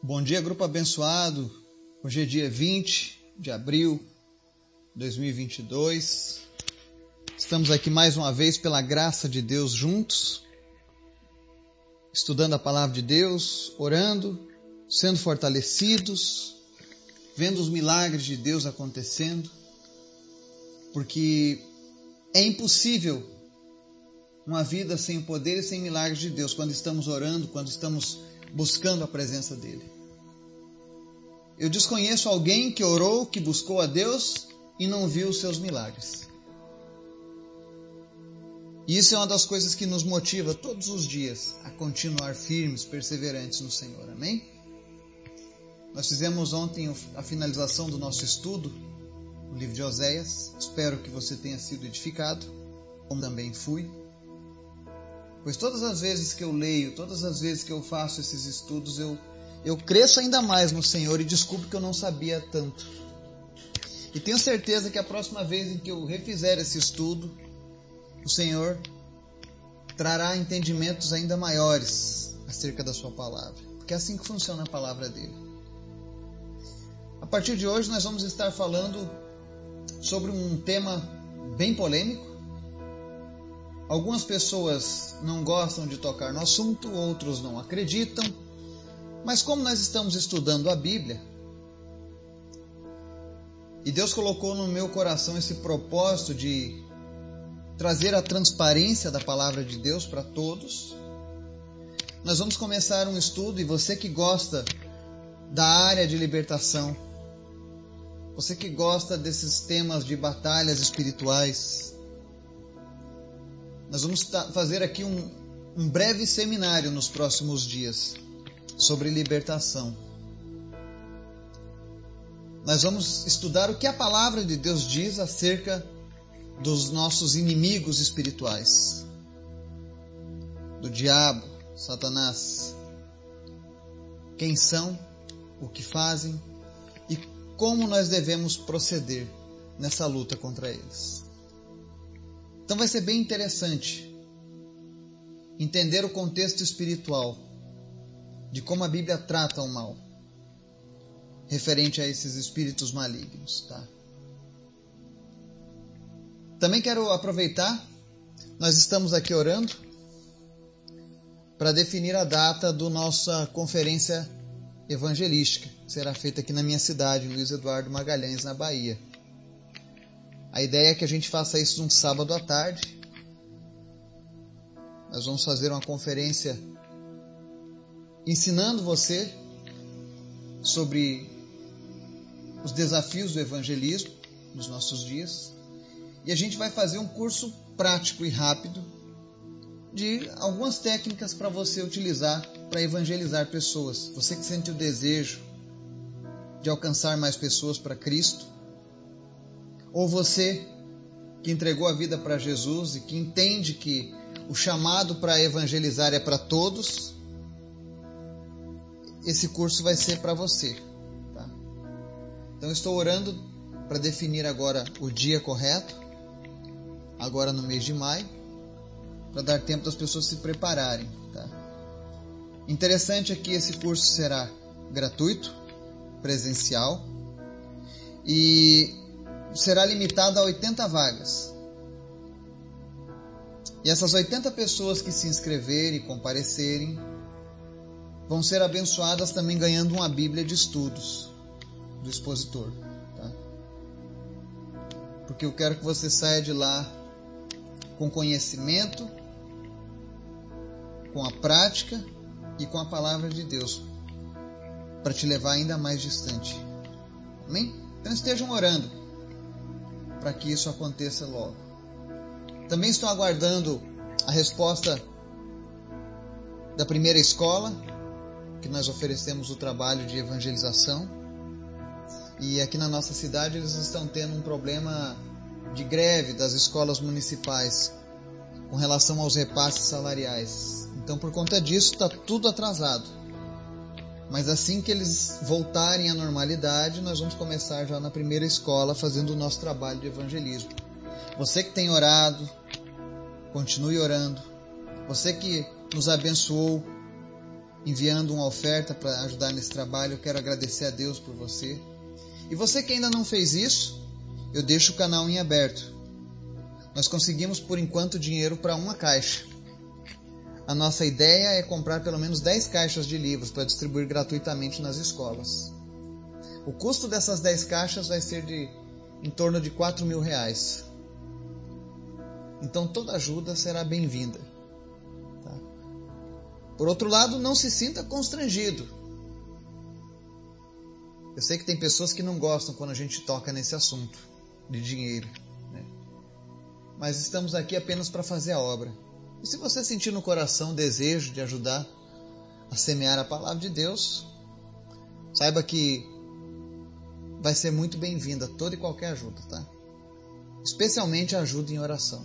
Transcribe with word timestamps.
Bom 0.00 0.22
dia, 0.22 0.40
grupo 0.40 0.62
abençoado. 0.62 1.50
Hoje 2.04 2.22
é 2.22 2.24
dia 2.24 2.48
20 2.48 3.20
de 3.36 3.50
abril 3.50 4.00
de 4.94 5.00
2022. 5.00 6.38
Estamos 7.36 7.68
aqui 7.68 7.90
mais 7.90 8.16
uma 8.16 8.32
vez 8.32 8.56
pela 8.56 8.80
graça 8.80 9.28
de 9.28 9.42
Deus 9.42 9.72
juntos, 9.72 10.44
estudando 12.12 12.52
a 12.54 12.58
palavra 12.60 12.94
de 12.94 13.02
Deus, 13.02 13.72
orando, 13.76 14.48
sendo 14.88 15.18
fortalecidos, 15.18 16.54
vendo 17.36 17.60
os 17.60 17.68
milagres 17.68 18.24
de 18.24 18.36
Deus 18.36 18.66
acontecendo, 18.66 19.50
porque 20.92 21.60
é 22.32 22.42
impossível 22.44 23.28
uma 24.48 24.64
vida 24.64 24.96
sem 24.96 25.18
o 25.18 25.22
poder 25.24 25.58
e 25.58 25.62
sem 25.62 25.82
milagres 25.82 26.18
de 26.18 26.30
Deus 26.30 26.54
quando 26.54 26.70
estamos 26.70 27.06
orando, 27.06 27.48
quando 27.48 27.68
estamos 27.68 28.20
buscando 28.54 29.04
a 29.04 29.06
presença 29.06 29.54
dele. 29.54 29.84
Eu 31.58 31.68
desconheço 31.68 32.30
alguém 32.30 32.72
que 32.72 32.82
orou, 32.82 33.26
que 33.26 33.40
buscou 33.40 33.78
a 33.78 33.84
Deus 33.86 34.46
e 34.80 34.86
não 34.86 35.06
viu 35.06 35.28
os 35.28 35.38
seus 35.38 35.58
milagres. 35.58 36.26
E 38.86 38.96
isso 38.96 39.14
é 39.14 39.18
uma 39.18 39.26
das 39.26 39.44
coisas 39.44 39.74
que 39.74 39.84
nos 39.84 40.02
motiva 40.02 40.54
todos 40.54 40.88
os 40.88 41.06
dias 41.06 41.54
a 41.64 41.70
continuar 41.70 42.34
firmes, 42.34 42.86
perseverantes 42.86 43.60
no 43.60 43.70
Senhor. 43.70 44.08
Amém? 44.08 44.42
Nós 45.94 46.08
fizemos 46.08 46.54
ontem 46.54 46.90
a 47.14 47.22
finalização 47.22 47.90
do 47.90 47.98
nosso 47.98 48.24
estudo 48.24 48.70
no 49.50 49.58
livro 49.58 49.74
de 49.74 49.82
Oséias. 49.82 50.54
Espero 50.58 51.02
que 51.02 51.10
você 51.10 51.36
tenha 51.36 51.58
sido 51.58 51.84
edificado, 51.84 52.46
como 53.08 53.20
também 53.20 53.52
fui. 53.52 54.07
Pois 55.42 55.56
todas 55.56 55.82
as 55.82 56.00
vezes 56.00 56.34
que 56.34 56.44
eu 56.44 56.52
leio, 56.52 56.94
todas 56.94 57.24
as 57.24 57.40
vezes 57.40 57.64
que 57.64 57.72
eu 57.72 57.82
faço 57.82 58.20
esses 58.20 58.44
estudos, 58.44 58.98
eu, 58.98 59.18
eu 59.64 59.76
cresço 59.76 60.20
ainda 60.20 60.42
mais 60.42 60.72
no 60.72 60.82
Senhor 60.82 61.20
e 61.20 61.24
descubro 61.24 61.68
que 61.68 61.76
eu 61.76 61.80
não 61.80 61.94
sabia 61.94 62.40
tanto. 62.52 62.86
E 64.14 64.20
tenho 64.20 64.38
certeza 64.38 64.90
que 64.90 64.98
a 64.98 65.04
próxima 65.04 65.44
vez 65.44 65.70
em 65.70 65.78
que 65.78 65.90
eu 65.90 66.04
refizer 66.04 66.58
esse 66.58 66.78
estudo, 66.78 67.30
o 68.24 68.28
Senhor 68.28 68.78
trará 69.96 70.36
entendimentos 70.36 71.12
ainda 71.12 71.36
maiores 71.36 72.34
acerca 72.46 72.82
da 72.82 72.92
Sua 72.92 73.10
palavra. 73.10 73.62
Porque 73.76 73.94
é 73.94 73.96
assim 73.96 74.16
que 74.16 74.26
funciona 74.26 74.62
a 74.62 74.66
palavra 74.66 75.08
dele. 75.08 75.34
A 77.20 77.26
partir 77.26 77.56
de 77.56 77.66
hoje, 77.66 77.90
nós 77.90 78.04
vamos 78.04 78.22
estar 78.22 78.50
falando 78.50 79.08
sobre 80.00 80.30
um 80.30 80.60
tema 80.60 81.02
bem 81.56 81.74
polêmico 81.74 82.27
Algumas 83.88 84.22
pessoas 84.22 85.16
não 85.22 85.42
gostam 85.42 85.86
de 85.86 85.96
tocar 85.96 86.32
no 86.32 86.40
assunto, 86.40 86.92
outros 86.92 87.42
não 87.42 87.58
acreditam. 87.58 88.24
Mas 89.24 89.40
como 89.40 89.62
nós 89.62 89.80
estamos 89.80 90.14
estudando 90.14 90.68
a 90.68 90.76
Bíblia, 90.76 91.20
e 93.84 93.90
Deus 93.90 94.12
colocou 94.12 94.54
no 94.54 94.68
meu 94.68 94.90
coração 94.90 95.38
esse 95.38 95.54
propósito 95.56 96.34
de 96.34 96.84
trazer 97.78 98.14
a 98.14 98.20
transparência 98.20 99.10
da 99.10 99.20
palavra 99.20 99.64
de 99.64 99.78
Deus 99.78 100.04
para 100.04 100.22
todos, 100.22 100.94
nós 102.22 102.38
vamos 102.40 102.56
começar 102.56 103.08
um 103.08 103.16
estudo 103.16 103.60
e 103.60 103.64
você 103.64 103.96
que 103.96 104.08
gosta 104.08 104.64
da 105.50 105.64
área 105.64 106.06
de 106.06 106.18
libertação, 106.18 106.94
você 108.36 108.54
que 108.54 108.68
gosta 108.68 109.16
desses 109.16 109.60
temas 109.60 110.04
de 110.04 110.14
batalhas 110.16 110.80
espirituais, 110.80 111.94
nós 113.90 114.02
vamos 114.02 114.22
fazer 114.52 114.82
aqui 114.82 115.02
um, 115.04 115.30
um 115.76 115.88
breve 115.88 116.26
seminário 116.26 116.90
nos 116.90 117.08
próximos 117.08 117.62
dias 117.66 118.14
sobre 118.76 119.10
libertação. 119.10 119.96
Nós 122.66 122.82
vamos 122.82 123.26
estudar 123.26 123.70
o 123.70 123.78
que 123.78 123.86
a 123.86 123.92
palavra 123.92 124.44
de 124.44 124.56
Deus 124.56 124.86
diz 124.86 125.18
acerca 125.18 125.84
dos 126.62 126.90
nossos 126.90 127.34
inimigos 127.34 127.98
espirituais, 127.98 129.06
do 130.82 130.90
diabo, 130.90 131.46
Satanás. 131.74 132.74
Quem 134.36 134.54
são, 134.54 134.98
o 135.60 135.68
que 135.68 135.82
fazem 135.82 136.40
e 137.08 137.16
como 137.56 137.88
nós 137.88 138.08
devemos 138.08 138.56
proceder 138.56 139.26
nessa 139.78 140.06
luta 140.06 140.36
contra 140.36 140.68
eles. 140.68 141.27
Então 142.68 142.76
vai 142.76 142.86
ser 142.86 143.00
bem 143.00 143.18
interessante 143.18 144.14
entender 145.58 146.04
o 146.04 146.10
contexto 146.10 146.62
espiritual 146.62 147.34
de 148.52 148.60
como 148.60 148.84
a 148.84 148.88
Bíblia 148.88 149.16
trata 149.16 149.62
o 149.62 149.68
mal 149.68 149.96
referente 151.46 151.98
a 152.02 152.06
esses 152.06 152.34
espíritos 152.34 152.92
malignos, 152.92 153.62
tá? 153.62 153.88
Também 156.60 156.82
quero 156.82 157.08
aproveitar, 157.08 157.88
nós 158.58 158.76
estamos 158.76 159.14
aqui 159.14 159.32
orando 159.32 159.74
para 161.56 161.72
definir 161.72 162.14
a 162.14 162.24
data 162.24 162.70
da 162.70 162.90
nossa 162.90 163.46
conferência 163.46 164.28
evangelística, 164.90 165.70
que 165.86 165.90
será 165.90 166.12
feita 166.12 166.42
aqui 166.42 166.52
na 166.52 166.62
minha 166.62 166.78
cidade, 166.78 167.28
Luiz 167.28 167.50
Eduardo 167.50 167.88
Magalhães, 167.88 168.44
na 168.44 168.52
Bahia. 168.52 168.98
A 170.52 170.62
ideia 170.62 170.90
é 170.90 170.94
que 170.94 171.04
a 171.04 171.08
gente 171.08 171.28
faça 171.28 171.58
isso 171.58 171.82
num 171.82 171.90
sábado 171.90 172.32
à 172.34 172.40
tarde. 172.40 172.98
Nós 175.10 175.24
vamos 175.24 175.44
fazer 175.44 175.70
uma 175.70 175.80
conferência 175.80 176.58
ensinando 178.26 178.82
você 178.82 179.32
sobre 180.62 181.30
os 182.64 182.72
desafios 182.72 183.32
do 183.32 183.40
evangelismo 183.40 184.10
nos 184.54 184.68
nossos 184.68 185.04
dias. 185.04 185.52
E 186.24 186.32
a 186.32 186.36
gente 186.36 186.56
vai 186.56 186.70
fazer 186.70 186.98
um 186.98 187.06
curso 187.06 187.52
prático 187.76 188.24
e 188.24 188.28
rápido 188.28 188.84
de 189.92 190.28
algumas 190.36 190.78
técnicas 190.78 191.32
para 191.32 191.48
você 191.48 191.82
utilizar 191.82 192.46
para 192.70 192.82
evangelizar 192.82 193.46
pessoas. 193.46 194.10
Você 194.14 194.36
que 194.36 194.44
sente 194.44 194.70
o 194.70 194.74
desejo 194.74 195.40
de 196.60 196.68
alcançar 196.68 197.16
mais 197.16 197.36
pessoas 197.36 197.78
para 197.78 197.96
Cristo, 197.96 198.46
ou 199.98 200.06
você 200.06 200.64
que 201.42 201.50
entregou 201.50 201.88
a 201.88 201.92
vida 201.92 202.16
para 202.16 202.38
Jesus 202.38 202.94
e 202.94 203.00
que 203.00 203.16
entende 203.16 203.74
que 203.74 204.14
o 204.48 204.54
chamado 204.54 205.16
para 205.16 205.42
evangelizar 205.42 206.14
é 206.14 206.20
para 206.20 206.38
todos, 206.38 207.16
esse 209.26 209.48
curso 209.48 209.82
vai 209.82 209.96
ser 209.96 210.20
para 210.20 210.34
você. 210.34 210.76
Tá? 211.34 211.50
Então 212.56 212.70
estou 212.70 212.94
orando 212.94 213.34
para 213.88 213.98
definir 213.98 214.46
agora 214.46 214.84
o 215.00 215.10
dia 215.10 215.40
correto, 215.40 215.96
agora 217.18 217.52
no 217.52 217.64
mês 217.64 217.82
de 217.82 217.92
maio, 217.92 218.24
para 219.32 219.42
dar 219.42 219.60
tempo 219.62 219.84
das 219.84 219.96
pessoas 219.96 220.26
se 220.26 220.36
prepararem. 220.36 221.10
Tá? 221.32 221.44
Interessante 222.68 223.32
é 223.32 223.34
que 223.34 223.50
esse 223.50 223.72
curso 223.72 224.06
será 224.06 224.48
gratuito, 224.92 225.52
presencial 226.22 227.04
e 228.24 229.07
será 229.54 229.84
limitado 229.84 230.38
a 230.38 230.42
80 230.42 230.88
vagas. 230.88 231.54
E 233.84 233.90
essas 233.90 234.12
80 234.12 234.50
pessoas 234.50 235.00
que 235.00 235.12
se 235.12 235.28
inscreverem 235.28 236.00
e 236.00 236.02
comparecerem 236.02 236.98
vão 238.28 238.42
ser 238.42 238.60
abençoadas 238.60 239.30
também 239.30 239.56
ganhando 239.56 239.94
uma 239.94 240.08
Bíblia 240.08 240.44
de 240.44 240.54
estudos 240.54 241.32
do 242.02 242.10
expositor. 242.10 242.70
Tá? 243.16 243.32
Porque 245.26 245.46
eu 245.46 245.52
quero 245.52 245.76
que 245.76 245.84
você 245.84 246.10
saia 246.10 246.42
de 246.42 246.52
lá 246.52 246.86
com 247.96 248.10
conhecimento, 248.10 249.08
com 251.12 251.24
a 251.24 251.30
prática 251.30 252.04
e 252.58 252.66
com 252.66 252.78
a 252.78 252.84
palavra 252.84 253.28
de 253.28 253.44
Deus 253.44 253.82
para 255.02 255.14
te 255.14 255.24
levar 255.24 255.52
ainda 255.52 255.78
mais 255.78 256.02
distante. 256.02 256.60
Amém? 257.46 257.74
Então 258.00 258.12
estejam 258.12 258.50
orando 258.50 259.07
para 260.20 260.32
que 260.32 260.50
isso 260.50 260.68
aconteça 260.68 261.26
logo. 261.26 261.56
Também 262.68 262.90
estou 262.90 263.08
aguardando 263.08 263.80
a 264.26 264.30
resposta 264.30 265.00
da 266.76 266.84
primeira 266.84 267.18
escola, 267.18 267.72
que 268.60 268.68
nós 268.68 268.88
oferecemos 268.88 269.50
o 269.50 269.56
trabalho 269.56 270.06
de 270.06 270.18
evangelização. 270.18 271.08
E 272.40 272.60
aqui 272.60 272.78
na 272.78 272.88
nossa 272.88 273.14
cidade 273.14 273.58
eles 273.58 273.74
estão 273.74 274.06
tendo 274.06 274.36
um 274.36 274.42
problema 274.42 275.16
de 275.74 275.82
greve 275.84 276.34
das 276.34 276.52
escolas 276.52 277.00
municipais 277.00 277.92
com 278.70 278.76
relação 278.76 279.20
aos 279.20 279.34
repasses 279.34 279.82
salariais. 279.82 280.88
Então, 280.96 281.18
por 281.18 281.32
conta 281.32 281.60
disso, 281.60 281.94
está 281.94 282.08
tudo 282.08 282.48
atrasado. 282.48 283.17
Mas 284.30 284.48
assim 284.48 284.82
que 284.82 284.90
eles 284.90 285.38
voltarem 285.42 286.10
à 286.10 286.14
normalidade, 286.14 287.00
nós 287.00 287.18
vamos 287.18 287.34
começar 287.34 287.86
já 287.86 287.98
na 287.98 288.10
primeira 288.10 288.44
escola 288.44 288.94
fazendo 288.94 289.30
o 289.30 289.36
nosso 289.36 289.58
trabalho 289.58 290.00
de 290.00 290.06
evangelismo. 290.06 290.70
Você 291.38 291.62
que 291.62 291.70
tem 291.70 291.88
orado, 291.90 292.48
continue 293.52 293.98
orando. 293.98 294.40
Você 295.06 295.32
que 295.32 295.66
nos 295.94 296.08
abençoou 296.08 296.84
enviando 297.86 298.34
uma 298.34 298.46
oferta 298.46 298.92
para 298.92 299.22
ajudar 299.22 299.52
nesse 299.52 299.70
trabalho. 299.70 300.14
Eu 300.14 300.18
quero 300.18 300.38
agradecer 300.38 300.86
a 300.86 300.90
Deus 300.90 301.18
por 301.18 301.34
você. 301.34 301.80
E 302.50 302.54
você 302.54 302.82
que 302.82 302.92
ainda 302.92 303.08
não 303.08 303.24
fez 303.24 303.54
isso, 303.54 304.00
eu 304.52 304.62
deixo 304.62 304.92
o 304.92 304.96
canal 304.96 305.28
em 305.28 305.38
aberto. 305.38 305.94
Nós 306.94 307.08
conseguimos 307.08 307.60
por 307.60 307.78
enquanto 307.78 308.18
dinheiro 308.18 308.56
para 308.56 308.74
uma 308.74 308.94
caixa. 308.94 309.44
A 310.68 310.74
nossa 310.74 311.06
ideia 311.06 311.58
é 311.58 311.62
comprar 311.62 312.00
pelo 312.04 312.18
menos 312.18 312.42
10 312.42 312.66
caixas 312.68 313.06
de 313.06 313.16
livros 313.16 313.50
para 313.50 313.64
distribuir 313.64 314.06
gratuitamente 314.06 314.82
nas 314.82 314.98
escolas. 314.98 315.72
O 316.66 316.72
custo 316.72 317.08
dessas 317.08 317.40
10 317.40 317.64
caixas 317.64 318.06
vai 318.06 318.20
ser 318.20 318.44
de 318.44 318.68
em 319.22 319.30
torno 319.30 319.62
de 319.62 319.70
4 319.70 320.04
mil 320.04 320.20
reais. 320.20 320.84
Então 322.60 322.86
toda 322.86 323.12
ajuda 323.12 323.56
será 323.56 323.82
bem-vinda. 323.82 324.38
Tá? 325.42 325.58
Por 326.76 326.86
outro 326.86 327.08
lado, 327.08 327.38
não 327.38 327.54
se 327.54 327.70
sinta 327.70 328.04
constrangido. 328.04 328.86
Eu 331.34 331.40
sei 331.40 331.56
que 331.56 331.64
tem 331.64 331.78
pessoas 331.78 332.12
que 332.12 332.22
não 332.22 332.38
gostam 332.38 332.74
quando 332.74 332.90
a 332.90 332.94
gente 332.94 333.22
toca 333.22 333.54
nesse 333.54 333.74
assunto 333.74 334.18
de 334.68 334.82
dinheiro. 334.82 335.28
Né? 335.72 335.82
Mas 336.98 337.18
estamos 337.18 337.54
aqui 337.54 337.74
apenas 337.74 338.10
para 338.10 338.22
fazer 338.22 338.52
a 338.52 338.60
obra. 338.60 339.07
E 339.42 339.46
se 339.46 339.56
você 339.56 339.84
sentir 339.84 340.10
no 340.10 340.22
coração 340.22 340.74
desejo 340.74 341.32
de 341.32 341.40
ajudar 341.40 341.86
a 342.70 342.76
semear 342.76 343.18
a 343.18 343.24
palavra 343.24 343.58
de 343.58 343.68
Deus, 343.68 344.26
saiba 345.32 345.62
que 345.62 346.04
vai 347.40 347.54
ser 347.54 347.70
muito 347.70 347.96
bem-vinda 347.96 348.48
toda 348.48 348.74
e 348.74 348.78
qualquer 348.78 349.12
ajuda, 349.12 349.40
tá? 349.48 349.64
Especialmente 350.64 351.36
ajuda 351.36 351.72
em 351.72 351.78
oração. 351.78 352.24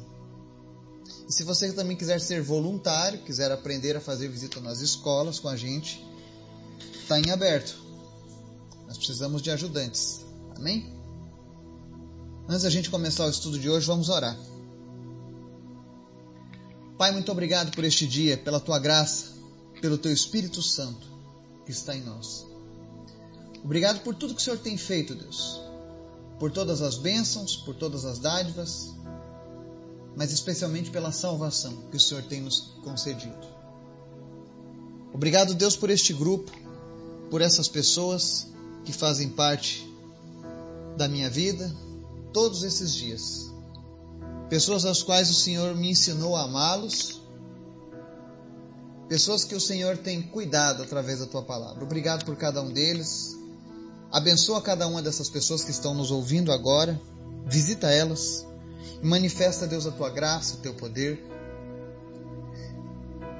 E 1.27 1.31
se 1.31 1.43
você 1.43 1.71
também 1.71 1.95
quiser 1.95 2.19
ser 2.19 2.41
voluntário, 2.41 3.23
quiser 3.23 3.51
aprender 3.51 3.95
a 3.95 4.01
fazer 4.01 4.27
visita 4.27 4.59
nas 4.59 4.81
escolas 4.81 5.39
com 5.39 5.47
a 5.47 5.55
gente, 5.55 6.05
está 7.01 7.19
em 7.19 7.29
aberto. 7.29 7.75
Nós 8.87 8.97
precisamos 8.97 9.41
de 9.41 9.51
ajudantes. 9.51 10.25
Amém? 10.55 10.91
Antes 12.47 12.63
da 12.63 12.69
gente 12.69 12.89
começar 12.89 13.25
o 13.25 13.29
estudo 13.29 13.57
de 13.57 13.69
hoje, 13.69 13.85
vamos 13.85 14.09
orar. 14.09 14.37
Pai, 17.03 17.11
muito 17.11 17.33
obrigado 17.33 17.75
por 17.75 17.83
este 17.83 18.07
dia, 18.07 18.37
pela 18.37 18.61
tua 18.61 18.79
graça, 18.79 19.33
pelo 19.81 19.97
teu 19.97 20.13
Espírito 20.13 20.61
Santo 20.61 21.05
que 21.65 21.71
está 21.73 21.93
em 21.93 22.01
nós. 22.01 22.47
Obrigado 23.61 23.99
por 24.03 24.15
tudo 24.15 24.33
que 24.33 24.39
o 24.39 24.41
Senhor 24.41 24.57
tem 24.57 24.77
feito, 24.77 25.13
Deus. 25.13 25.59
Por 26.39 26.49
todas 26.49 26.81
as 26.81 26.95
bênçãos, 26.95 27.57
por 27.57 27.75
todas 27.75 28.05
as 28.05 28.19
dádivas, 28.19 28.95
mas 30.15 30.31
especialmente 30.31 30.91
pela 30.91 31.11
salvação 31.11 31.75
que 31.91 31.97
o 31.97 31.99
Senhor 31.99 32.23
tem 32.23 32.39
nos 32.39 32.73
concedido. 32.81 33.47
Obrigado, 35.13 35.53
Deus, 35.55 35.75
por 35.75 35.89
este 35.89 36.13
grupo, 36.13 36.53
por 37.29 37.41
essas 37.41 37.67
pessoas 37.67 38.47
que 38.85 38.93
fazem 38.93 39.27
parte 39.27 39.85
da 40.95 41.09
minha 41.09 41.29
vida 41.29 41.69
todos 42.31 42.63
esses 42.63 42.95
dias. 42.95 43.52
Pessoas 44.53 44.85
às 44.85 45.01
quais 45.01 45.31
o 45.31 45.33
Senhor 45.33 45.75
me 45.75 45.89
ensinou 45.89 46.35
a 46.35 46.43
amá-los. 46.43 47.19
Pessoas 49.09 49.43
que 49.43 49.55
o 49.55 49.59
Senhor 49.59 49.97
tem 49.97 50.21
cuidado 50.21 50.83
através 50.83 51.21
da 51.21 51.25
tua 51.25 51.41
palavra. 51.41 51.83
Obrigado 51.83 52.23
por 52.23 52.35
cada 52.35 52.61
um 52.61 52.71
deles. 52.71 53.35
Abençoa 54.11 54.61
cada 54.61 54.85
uma 54.85 55.01
dessas 55.01 55.27
pessoas 55.27 55.63
que 55.63 55.71
estão 55.71 55.95
nos 55.95 56.11
ouvindo 56.11 56.51
agora. 56.51 57.01
Visita 57.47 57.89
elas 57.89 58.45
manifesta, 59.01 59.65
Deus, 59.65 59.87
a 59.87 59.91
tua 59.91 60.11
graça, 60.11 60.53
o 60.53 60.57
teu 60.57 60.75
poder. 60.75 61.19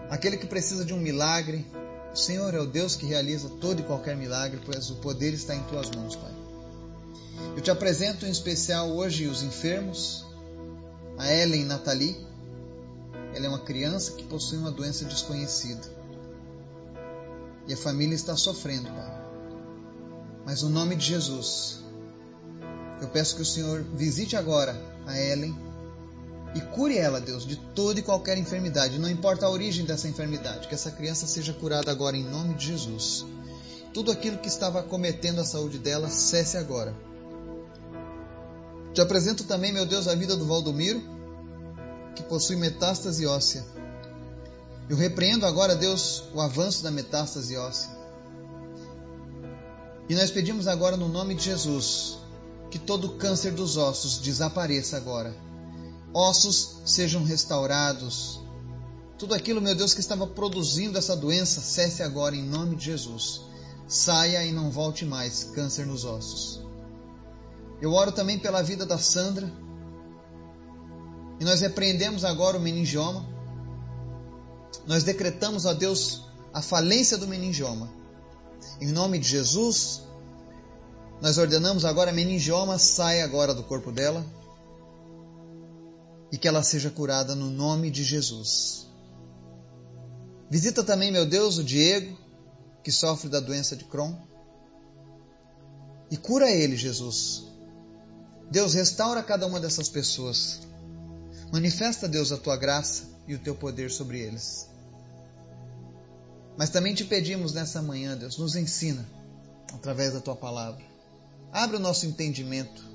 Aquele 0.10 0.36
que 0.36 0.48
precisa 0.48 0.84
de 0.84 0.96
um 0.96 1.00
milagre, 1.00 1.64
o 2.12 2.18
Senhor 2.18 2.56
é 2.56 2.60
o 2.60 2.66
Deus 2.66 2.96
que 2.96 3.06
realiza 3.06 3.50
todo 3.62 3.82
e 3.82 3.84
qualquer 3.84 4.18
milagre, 4.18 4.60
pois 4.66 4.90
o 4.90 4.96
poder 4.96 5.32
está 5.32 5.56
em 5.56 5.62
tuas 5.66 5.92
mãos, 5.92 6.16
Pai. 6.16 6.34
Eu 7.56 7.62
te 7.62 7.70
apresento 7.70 8.26
em 8.26 8.32
especial 8.32 8.90
hoje 8.90 9.28
os 9.28 9.44
enfermos, 9.44 10.33
a 11.18 11.34
Ellen 11.34 11.66
Nathalie. 11.66 12.26
Ela 13.34 13.46
é 13.48 13.50
uma 13.50 13.60
criança 13.60 14.12
que 14.12 14.24
possui 14.24 14.58
uma 14.58 14.72
doença 14.72 15.06
desconhecida. 15.06 15.82
E 17.68 17.74
a 17.74 17.78
família 17.78 18.14
está 18.14 18.36
sofrendo, 18.36 18.90
Pai. 18.90 19.24
Mas 20.46 20.62
no 20.62 20.70
nome 20.70 20.96
de 20.96 21.06
Jesus, 21.06 21.80
eu 23.02 23.08
peço 23.08 23.36
que 23.36 23.42
o 23.42 23.46
Senhor 23.46 23.82
visite 23.96 24.36
agora 24.36 24.80
a 25.06 25.20
Ellen 25.20 25.56
e 26.56 26.62
cure 26.62 26.98
ela, 26.98 27.20
Deus, 27.20 27.46
de 27.46 27.56
toda 27.56 28.00
e 28.00 28.04
qualquer 28.04 28.38
enfermidade, 28.38 29.00
não 29.00 29.10
importa 29.10 29.46
a 29.46 29.50
origem 29.50 29.86
dessa 29.86 30.08
enfermidade, 30.08 30.68
que 30.68 30.76
essa 30.76 30.92
criança 30.92 31.26
seja 31.26 31.54
curada 31.54 31.90
agora 31.90 32.16
em 32.16 32.24
nome 32.24 32.54
de 32.54 32.68
Jesus. 32.68 33.26
Tudo 33.94 34.12
aquilo 34.12 34.38
que 34.38 34.48
estava 34.48 34.84
cometendo 34.84 35.40
a 35.40 35.46
saúde 35.46 35.80
dela, 35.80 36.10
cesse 36.10 36.58
agora. 36.58 36.94
Te 38.94 39.02
apresento 39.02 39.44
também, 39.46 39.74
meu 39.74 39.86
Deus, 39.86 40.08
a 40.08 40.14
vida 40.14 40.36
do 40.36 40.46
Valdomiro, 40.46 41.02
que 42.16 42.22
possui 42.24 42.56
metástase 42.56 43.26
óssea. 43.26 43.66
Eu 44.88 44.96
repreendo 44.96 45.46
agora, 45.46 45.76
Deus, 45.76 46.24
o 46.34 46.40
avanço 46.40 46.84
da 46.84 46.92
metástase 46.92 47.58
óssea. 47.58 47.90
E 50.08 50.14
nós 50.14 50.30
pedimos 50.30 50.68
agora, 50.68 50.96
no 50.96 51.08
nome 51.08 51.34
de 51.34 51.46
Jesus, 51.46 52.20
que 52.70 52.78
todo 52.78 53.14
câncer 53.14 53.52
dos 53.52 53.78
ossos 53.78 54.20
desapareça 54.20 54.96
agora. 54.96 55.36
Ossos 56.14 56.82
sejam 56.86 57.24
restaurados. 57.24 58.42
Tudo 59.18 59.34
aquilo, 59.34 59.62
meu 59.62 59.74
Deus, 59.74 59.94
que 59.94 60.02
estava 60.02 60.28
produzindo 60.28 61.00
essa 61.00 61.16
doença, 61.16 61.62
cesse 61.62 62.04
agora 62.04 62.36
em 62.36 62.44
nome 62.44 62.76
de 62.76 62.86
Jesus. 62.86 63.42
Saia 63.88 64.46
e 64.46 64.52
não 64.52 64.70
volte 64.70 65.04
mais 65.04 65.46
câncer 65.46 65.88
nos 65.88 66.06
ossos. 66.06 66.62
Eu 67.84 67.92
oro 67.92 68.14
também 68.14 68.40
pela 68.40 68.62
vida 68.64 68.86
da 68.86 68.98
Sandra. 68.98 69.52
E 71.38 71.44
nós 71.44 71.60
repreendemos 71.60 72.24
agora 72.24 72.58
o 72.58 72.62
meningioma. 72.62 73.28
Nós 74.88 75.04
decretamos 75.04 75.66
a 75.66 75.74
Deus 75.74 76.24
a 76.54 76.62
falência 76.62 77.18
do 77.18 77.28
meningioma. 77.28 77.92
Em 78.80 78.88
nome 78.88 79.20
de 79.20 79.28
Jesus, 79.28 80.02
nós 81.22 81.38
ordenamos 81.38 81.84
agora 81.84 82.12
a 82.12 82.14
meningioma 82.14 82.80
saia 82.80 83.26
agora 83.26 83.54
do 83.54 83.64
corpo 83.64 83.92
dela 83.92 84.26
e 86.32 86.38
que 86.38 86.48
ela 86.48 86.64
seja 86.64 86.90
curada 86.90 87.36
no 87.36 87.50
nome 87.50 87.92
de 87.92 88.02
Jesus. 88.02 88.88
Visita 90.50 90.86
também, 90.86 91.12
meu 91.12 91.26
Deus, 91.26 91.58
o 91.58 91.64
Diego, 91.66 92.18
que 92.82 92.94
sofre 92.94 93.28
da 93.28 93.42
doença 93.42 93.76
de 93.76 93.84
Crohn. 93.84 94.16
E 96.10 96.16
cura 96.16 96.50
ele, 96.50 96.78
Jesus. 96.78 97.52
Deus, 98.54 98.76
restaura 98.76 99.24
cada 99.24 99.48
uma 99.48 99.60
dessas 99.60 99.90
pessoas. 99.90 100.60
Manifesta, 101.52 102.08
Deus, 102.08 102.32
a 102.32 102.38
tua 102.38 102.56
graça 102.56 103.06
e 103.28 103.34
o 103.34 103.40
teu 103.40 103.56
poder 103.56 103.90
sobre 103.90 104.20
eles. 104.20 104.70
Mas 106.56 106.70
também 106.70 106.94
te 106.94 107.04
pedimos 107.04 107.52
nessa 107.52 107.82
manhã, 107.82 108.16
Deus, 108.16 108.38
nos 108.38 108.56
ensina 108.56 109.10
através 109.74 110.14
da 110.14 110.22
tua 110.22 110.36
palavra. 110.36 110.86
Abre 111.52 111.78
o 111.78 111.80
nosso 111.80 112.06
entendimento. 112.06 112.86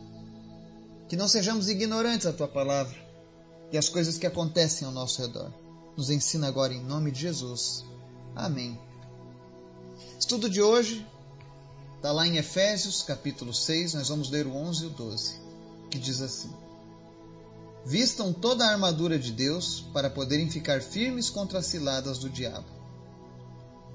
Que 1.08 1.16
não 1.16 1.26
sejamos 1.26 1.68
ignorantes 1.68 2.26
da 2.26 2.32
tua 2.32 2.46
palavra 2.46 2.96
e 3.72 3.76
as 3.76 3.88
coisas 3.88 4.16
que 4.16 4.28
acontecem 4.28 4.86
ao 4.86 4.94
nosso 4.94 5.20
redor. 5.20 5.52
Nos 5.96 6.08
ensina 6.08 6.46
agora 6.46 6.72
em 6.72 6.84
nome 6.84 7.10
de 7.10 7.22
Jesus. 7.22 7.84
Amém. 8.36 8.78
Estudo 10.20 10.48
de 10.48 10.62
hoje 10.62 11.04
está 11.96 12.12
lá 12.12 12.28
em 12.28 12.36
Efésios, 12.36 13.02
capítulo 13.02 13.52
6, 13.52 13.94
nós 13.94 14.08
vamos 14.08 14.30
ler 14.30 14.46
o 14.46 14.54
11 14.54 14.84
e 14.84 14.86
o 14.86 14.90
12, 14.90 15.47
que 15.90 15.98
diz 15.98 16.20
assim: 16.20 16.50
Vistam 17.84 18.32
toda 18.32 18.64
a 18.64 18.70
armadura 18.70 19.18
de 19.18 19.32
Deus 19.32 19.84
para 19.92 20.10
poderem 20.10 20.50
ficar 20.50 20.82
firmes 20.82 21.30
contra 21.30 21.58
as 21.58 21.66
ciladas 21.66 22.18
do 22.18 22.28
diabo. 22.28 22.66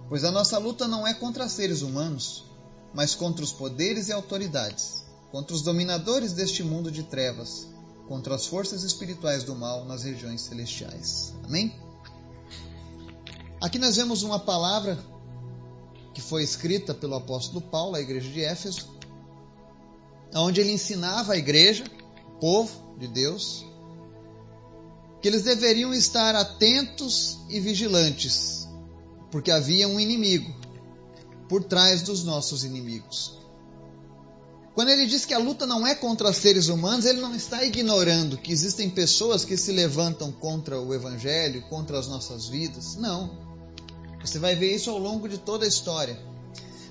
Pois 0.09 0.23
a 0.23 0.31
nossa 0.31 0.57
luta 0.57 0.87
não 0.87 1.05
é 1.07 1.13
contra 1.13 1.47
seres 1.47 1.81
humanos, 1.81 2.45
mas 2.93 3.15
contra 3.15 3.43
os 3.43 3.51
poderes 3.51 4.09
e 4.09 4.11
autoridades, 4.11 5.03
contra 5.31 5.55
os 5.55 5.61
dominadores 5.61 6.33
deste 6.33 6.63
mundo 6.63 6.91
de 6.91 7.03
trevas, 7.03 7.67
contra 8.07 8.35
as 8.35 8.45
forças 8.45 8.83
espirituais 8.83 9.43
do 9.43 9.55
mal 9.55 9.85
nas 9.85 10.03
regiões 10.03 10.41
celestiais. 10.41 11.33
Amém? 11.43 11.73
Aqui 13.61 13.79
nós 13.79 13.95
vemos 13.95 14.23
uma 14.23 14.39
palavra 14.39 14.97
que 16.13 16.21
foi 16.21 16.43
escrita 16.43 16.93
pelo 16.93 17.15
apóstolo 17.15 17.61
Paulo 17.61 17.95
à 17.95 18.01
igreja 18.01 18.29
de 18.29 18.43
Éfeso, 18.43 18.87
onde 20.41 20.61
ele 20.61 20.71
ensinava 20.71 21.33
a 21.33 21.37
igreja, 21.37 21.83
o 22.27 22.39
povo 22.39 22.97
de 22.97 23.07
Deus, 23.07 23.65
que 25.21 25.27
eles 25.27 25.43
deveriam 25.43 25.93
estar 25.93 26.35
atentos 26.35 27.39
e 27.49 27.59
vigilantes, 27.59 28.67
porque 29.31 29.51
havia 29.51 29.87
um 29.87 29.99
inimigo, 29.99 30.53
por 31.47 31.63
trás 31.63 32.01
dos 32.01 32.23
nossos 32.23 32.63
inimigos. 32.63 33.37
Quando 34.75 34.89
ele 34.89 35.05
diz 35.05 35.23
que 35.23 35.35
a 35.35 35.37
luta 35.37 35.67
não 35.67 35.85
é 35.85 35.93
contra 35.93 36.33
seres 36.33 36.67
humanos, 36.67 37.05
ele 37.05 37.21
não 37.21 37.35
está 37.35 37.63
ignorando 37.63 38.37
que 38.37 38.51
existem 38.51 38.89
pessoas 38.89 39.45
que 39.45 39.55
se 39.55 39.71
levantam 39.71 40.31
contra 40.31 40.81
o 40.81 40.93
Evangelho, 40.93 41.61
contra 41.69 41.99
as 41.99 42.07
nossas 42.07 42.47
vidas. 42.47 42.95
Não. 42.95 43.37
Você 44.19 44.39
vai 44.39 44.55
ver 44.55 44.73
isso 44.73 44.89
ao 44.89 44.97
longo 44.97 45.29
de 45.29 45.37
toda 45.37 45.63
a 45.63 45.67
história. 45.67 46.19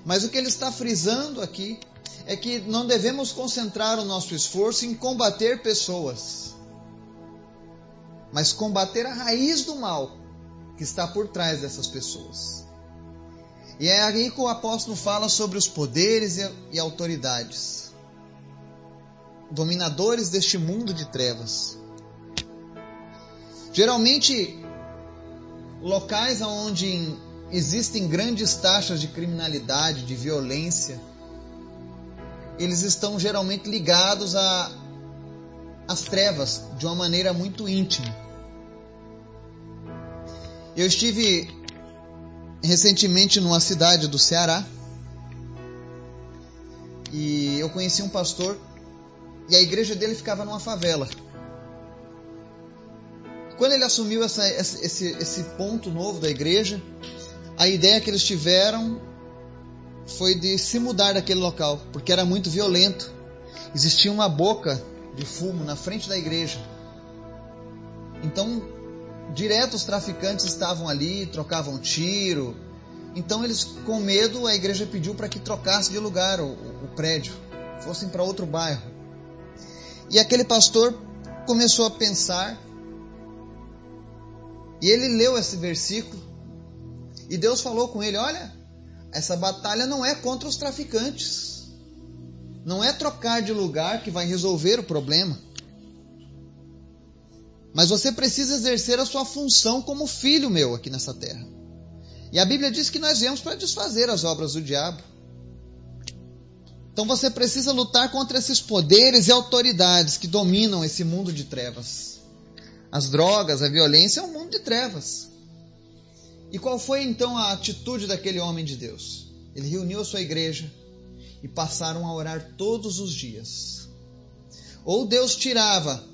Mas 0.04 0.22
o 0.22 0.28
que 0.28 0.38
ele 0.38 0.46
está 0.46 0.70
frisando 0.70 1.40
aqui 1.40 1.80
é 2.26 2.36
que 2.36 2.60
não 2.60 2.86
devemos 2.86 3.32
concentrar 3.32 3.98
o 3.98 4.04
nosso 4.04 4.34
esforço 4.34 4.84
em 4.84 4.94
combater 4.94 5.62
pessoas, 5.62 6.54
mas 8.32 8.52
combater 8.52 9.06
a 9.06 9.12
raiz 9.12 9.64
do 9.64 9.76
mal 9.76 10.16
que 10.76 10.82
está 10.82 11.06
por 11.06 11.28
trás 11.28 11.60
dessas 11.60 11.86
pessoas. 11.86 12.64
E 13.78 13.88
é 13.88 14.02
aí 14.02 14.30
que 14.30 14.40
o 14.40 14.48
apóstolo 14.48 14.96
fala 14.96 15.28
sobre 15.28 15.58
os 15.58 15.66
poderes 15.66 16.38
e 16.70 16.78
autoridades, 16.78 17.92
dominadores 19.50 20.28
deste 20.28 20.56
mundo 20.56 20.94
de 20.94 21.06
trevas. 21.06 21.78
Geralmente, 23.72 24.58
locais 25.80 26.40
onde 26.40 27.16
existem 27.50 28.06
grandes 28.06 28.54
taxas 28.54 29.00
de 29.00 29.08
criminalidade, 29.08 30.04
de 30.04 30.14
violência, 30.14 31.00
eles 32.58 32.82
estão 32.82 33.18
geralmente 33.18 33.68
ligados 33.68 34.34
a 34.36 34.70
as 35.88 36.02
trevas 36.02 36.62
de 36.78 36.86
uma 36.86 36.94
maneira 36.94 37.32
muito 37.32 37.68
íntima. 37.68 38.14
Eu 40.76 40.86
estive 40.86 41.50
recentemente 42.62 43.40
numa 43.40 43.60
cidade 43.60 44.06
do 44.06 44.18
Ceará 44.18 44.64
e 47.12 47.58
eu 47.58 47.68
conheci 47.68 48.02
um 48.02 48.08
pastor 48.08 48.56
e 49.50 49.56
a 49.56 49.60
igreja 49.60 49.94
dele 49.94 50.14
ficava 50.14 50.44
numa 50.44 50.60
favela. 50.60 51.08
Quando 53.58 53.72
ele 53.72 53.84
assumiu 53.84 54.24
essa, 54.24 54.48
esse, 54.48 55.06
esse 55.06 55.42
ponto 55.58 55.90
novo 55.90 56.20
da 56.20 56.30
igreja, 56.30 56.80
a 57.58 57.68
ideia 57.68 58.00
que 58.00 58.08
eles 58.08 58.24
tiveram 58.24 59.00
foi 60.06 60.34
de 60.34 60.58
se 60.58 60.78
mudar 60.78 61.14
daquele 61.14 61.40
local, 61.40 61.80
porque 61.92 62.12
era 62.12 62.24
muito 62.24 62.50
violento. 62.50 63.10
Existia 63.74 64.10
uma 64.10 64.28
boca 64.28 64.82
de 65.14 65.24
fumo 65.24 65.64
na 65.64 65.76
frente 65.76 66.08
da 66.08 66.16
igreja. 66.16 66.58
Então, 68.22 68.62
direto 69.34 69.74
os 69.74 69.84
traficantes 69.84 70.44
estavam 70.44 70.88
ali, 70.88 71.26
trocavam 71.26 71.78
tiro. 71.78 72.56
Então, 73.14 73.44
eles, 73.44 73.64
com 73.84 74.00
medo, 74.00 74.46
a 74.46 74.54
igreja 74.54 74.86
pediu 74.86 75.14
para 75.14 75.28
que 75.28 75.38
trocasse 75.38 75.90
de 75.90 75.98
lugar 75.98 76.40
o, 76.40 76.52
o 76.52 76.88
prédio, 76.94 77.34
fossem 77.80 78.08
para 78.08 78.22
outro 78.22 78.46
bairro. 78.46 78.82
E 80.10 80.18
aquele 80.18 80.44
pastor 80.44 80.98
começou 81.46 81.86
a 81.86 81.90
pensar, 81.90 82.58
e 84.80 84.88
ele 84.88 85.08
leu 85.08 85.38
esse 85.38 85.56
versículo, 85.56 86.22
e 87.28 87.36
Deus 87.36 87.60
falou 87.60 87.88
com 87.88 88.02
ele: 88.02 88.16
Olha, 88.16 88.52
essa 89.12 89.36
batalha 89.36 89.86
não 89.86 90.04
é 90.04 90.14
contra 90.14 90.48
os 90.48 90.56
traficantes. 90.56 91.70
Não 92.64 92.82
é 92.82 92.92
trocar 92.92 93.42
de 93.42 93.52
lugar 93.52 94.02
que 94.02 94.10
vai 94.10 94.26
resolver 94.26 94.80
o 94.80 94.84
problema. 94.84 95.38
Mas 97.74 97.88
você 97.88 98.12
precisa 98.12 98.54
exercer 98.54 98.98
a 98.98 99.06
sua 99.06 99.24
função 99.24 99.82
como 99.82 100.06
filho 100.06 100.48
meu 100.48 100.74
aqui 100.74 100.88
nessa 100.88 101.12
terra. 101.12 101.46
E 102.32 102.38
a 102.38 102.44
Bíblia 102.44 102.70
diz 102.70 102.88
que 102.88 102.98
nós 102.98 103.20
viemos 103.20 103.40
para 103.40 103.54
desfazer 103.54 104.08
as 104.08 104.24
obras 104.24 104.54
do 104.54 104.62
diabo. 104.62 105.02
Então 106.92 107.06
você 107.06 107.30
precisa 107.30 107.72
lutar 107.72 108.10
contra 108.10 108.38
esses 108.38 108.60
poderes 108.60 109.26
e 109.26 109.32
autoridades 109.32 110.16
que 110.16 110.26
dominam 110.26 110.84
esse 110.84 111.04
mundo 111.04 111.32
de 111.32 111.44
trevas. 111.44 112.20
As 112.90 113.08
drogas, 113.08 113.62
a 113.62 113.68
violência 113.68 114.20
é 114.20 114.22
um 114.22 114.32
mundo 114.32 114.50
de 114.50 114.60
trevas. 114.60 115.31
E 116.52 116.58
qual 116.58 116.78
foi 116.78 117.02
então 117.02 117.36
a 117.36 117.52
atitude 117.52 118.06
daquele 118.06 118.38
homem 118.38 118.62
de 118.62 118.76
Deus? 118.76 119.32
Ele 119.54 119.68
reuniu 119.68 120.00
a 120.00 120.04
sua 120.04 120.20
igreja 120.20 120.70
e 121.42 121.48
passaram 121.48 122.06
a 122.06 122.14
orar 122.14 122.54
todos 122.58 123.00
os 123.00 123.12
dias. 123.12 123.88
Ou 124.84 125.06
Deus 125.06 125.34
tirava 125.34 126.04